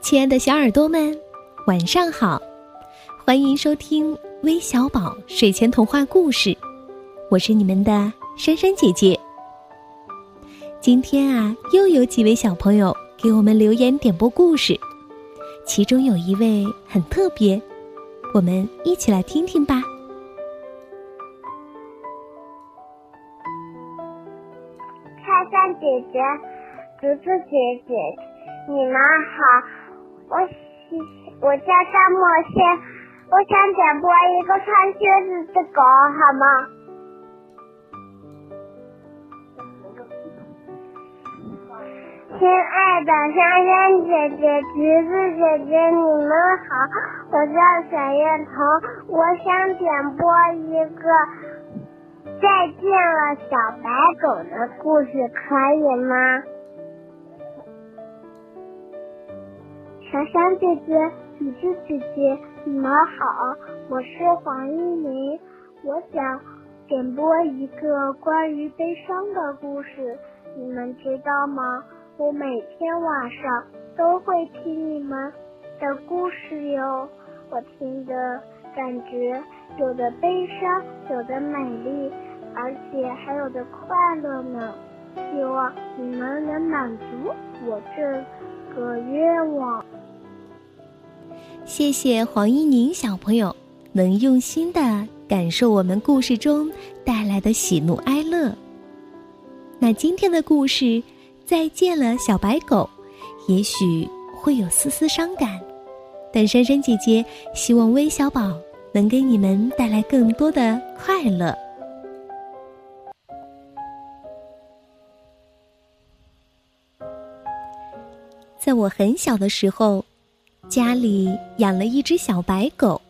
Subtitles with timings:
[0.00, 1.14] 亲爱的小耳朵们，
[1.66, 2.40] 晚上好！
[3.24, 6.56] 欢迎收听微小宝睡前童话故事，
[7.30, 9.18] 我是你们的珊珊姐姐。
[10.80, 14.74] 今天啊，又有几位小朋友给我们留言点播故事，
[15.66, 17.60] 其中有一位很特别，
[18.34, 19.82] 我们一起来听听吧。
[25.26, 26.18] 珊珊姐姐，
[27.00, 27.94] 竹子姐姐，
[28.66, 29.79] 你们好。
[30.30, 30.38] 我
[31.40, 32.22] 我叫张墨
[32.54, 32.78] 轩，
[33.30, 34.08] 我想点播
[34.38, 36.46] 一个穿靴子的狗，好吗？
[42.38, 46.70] 亲爱的珊珊姐姐、橘子姐姐，你们好，
[47.32, 47.52] 我叫
[47.90, 48.56] 沈月彤，
[49.08, 50.22] 我想点播
[50.54, 51.02] 一个
[52.40, 52.46] 再
[52.80, 53.50] 见了小
[53.82, 53.90] 白
[54.22, 56.14] 狗的故事，可以吗？
[60.10, 63.54] 珊珊姐姐、橘子姐姐，你们好，
[63.88, 65.38] 我是黄一鸣，
[65.84, 66.40] 我想
[66.88, 70.18] 点播一个关于悲伤的故事，
[70.56, 71.84] 你们知道吗？
[72.16, 73.64] 我每天晚上
[73.96, 75.32] 都会听你们
[75.78, 77.08] 的故事哟，
[77.48, 78.40] 我听的
[78.74, 79.40] 感觉
[79.78, 82.12] 有的悲伤，有的美丽，
[82.56, 84.74] 而且还有的快乐呢。
[85.14, 87.04] 希望你们能满足
[87.64, 88.24] 我这
[88.74, 89.84] 个愿望。
[91.70, 93.54] 谢谢黄一宁小朋友
[93.92, 96.68] 能用心的感受我们故事中
[97.04, 98.52] 带来的喜怒哀乐。
[99.78, 101.00] 那今天的故事，
[101.46, 102.90] 再见了小白狗，
[103.46, 105.60] 也许会有丝丝伤感，
[106.32, 108.52] 但珊珊姐姐希望微小宝
[108.92, 111.56] 能给你们带来更多的快乐。
[118.58, 120.04] 在我很小的时候。
[120.70, 123.02] 家里养了一只小白狗。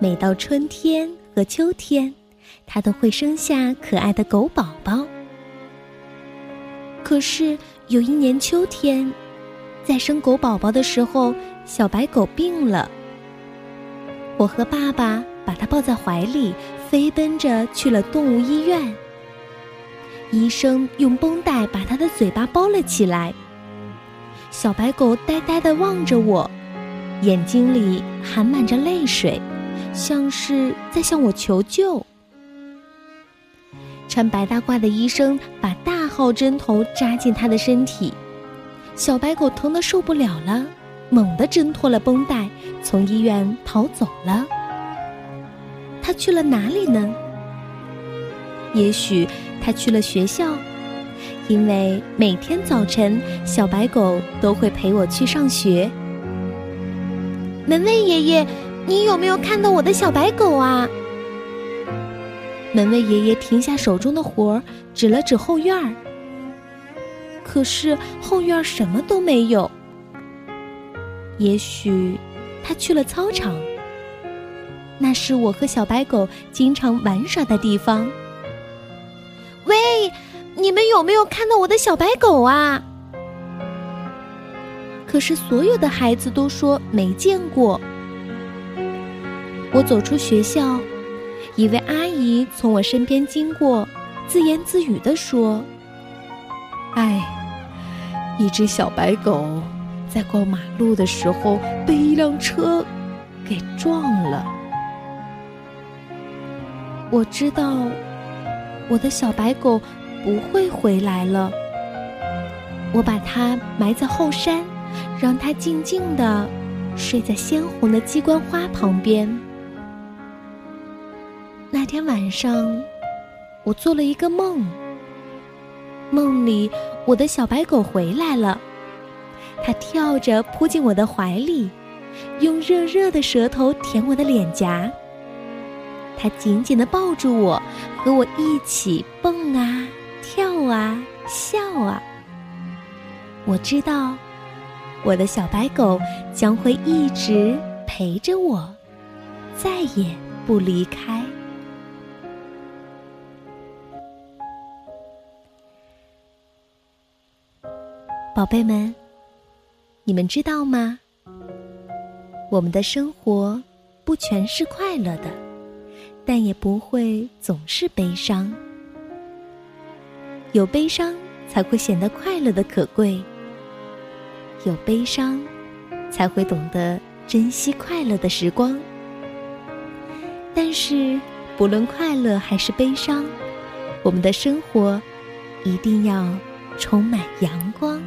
[0.00, 2.12] 每到春天和秋天，
[2.66, 5.06] 它都会生下可爱的狗宝宝。
[7.04, 9.12] 可是有一年秋天，
[9.84, 11.32] 在生狗宝宝的时候，
[11.64, 12.90] 小白狗病了。
[14.36, 16.52] 我和爸爸把它抱在怀里，
[16.90, 18.92] 飞奔着去了动物医院。
[20.32, 23.32] 医生用绷带把它的嘴巴包了起来。
[24.50, 26.50] 小白狗呆呆地望着我，
[27.22, 29.40] 眼睛里含满着泪水，
[29.92, 32.04] 像是在向我求救。
[34.08, 38.12] 穿白大褂的医生把大号针头扎进他的身体，
[38.96, 40.64] 小白狗疼得受不了了，
[41.10, 42.48] 猛地挣脱了绷带，
[42.82, 44.46] 从医院逃走了。
[46.02, 47.14] 他去了哪里呢？
[48.74, 49.28] 也许
[49.62, 50.46] 他去了学校。
[51.48, 55.90] 因为每天早晨，小白狗都会陪我去上学。
[57.66, 58.46] 门卫爷爷，
[58.86, 60.86] 你有没有看到我的小白狗啊？
[62.72, 65.90] 门卫爷爷停下手中的活儿，指了指后院儿。
[67.42, 69.70] 可是后院什么都没有。
[71.38, 72.18] 也许
[72.62, 73.56] 他去了操场。
[74.98, 78.06] 那是我和小白狗经常玩耍的地方。
[80.60, 82.82] 你们有没有看到我的小白狗啊？
[85.06, 87.80] 可是所有的孩子都说没见过。
[89.72, 90.80] 我走出学校，
[91.54, 93.86] 一位阿姨从我身边经过，
[94.26, 95.62] 自言自语的说
[96.96, 97.24] ：“哎，
[98.36, 99.46] 一只小白狗
[100.08, 102.84] 在过马路的时候被一辆车
[103.48, 104.44] 给撞了。”
[107.12, 107.72] 我知道，
[108.88, 109.80] 我的小白狗。
[110.24, 111.50] 不会回来了。
[112.92, 114.64] 我把它埋在后山，
[115.20, 116.48] 让它静静的
[116.96, 119.28] 睡在鲜红的鸡冠花旁边。
[121.70, 122.82] 那天晚上，
[123.64, 124.66] 我做了一个梦。
[126.10, 126.70] 梦里，
[127.04, 128.58] 我的小白狗回来了，
[129.62, 131.68] 它跳着扑进我的怀里，
[132.40, 134.90] 用热热的舌头舔我的脸颊。
[136.16, 137.62] 它紧紧的抱住我，
[137.98, 139.87] 和我一起蹦啊。
[140.30, 142.02] 跳啊，笑啊！
[143.46, 144.14] 我知道，
[145.02, 145.98] 我的小白狗
[146.34, 148.68] 将会一直陪着我，
[149.56, 150.14] 再也
[150.46, 151.24] 不离开。
[158.36, 158.94] 宝贝们，
[160.04, 160.98] 你们知道吗？
[162.50, 163.60] 我们的生活
[164.04, 165.30] 不全是快乐的，
[166.26, 168.54] 但也不会总是悲伤。
[170.52, 171.14] 有悲伤，
[171.46, 173.22] 才会显得快乐的可贵。
[174.64, 175.40] 有悲伤，
[176.10, 178.78] 才会懂得珍惜快乐的时光。
[180.54, 181.20] 但是，
[181.56, 183.24] 不论快乐还是悲伤，
[184.02, 185.00] 我们的生活
[185.64, 186.26] 一定要
[186.78, 188.02] 充满阳光。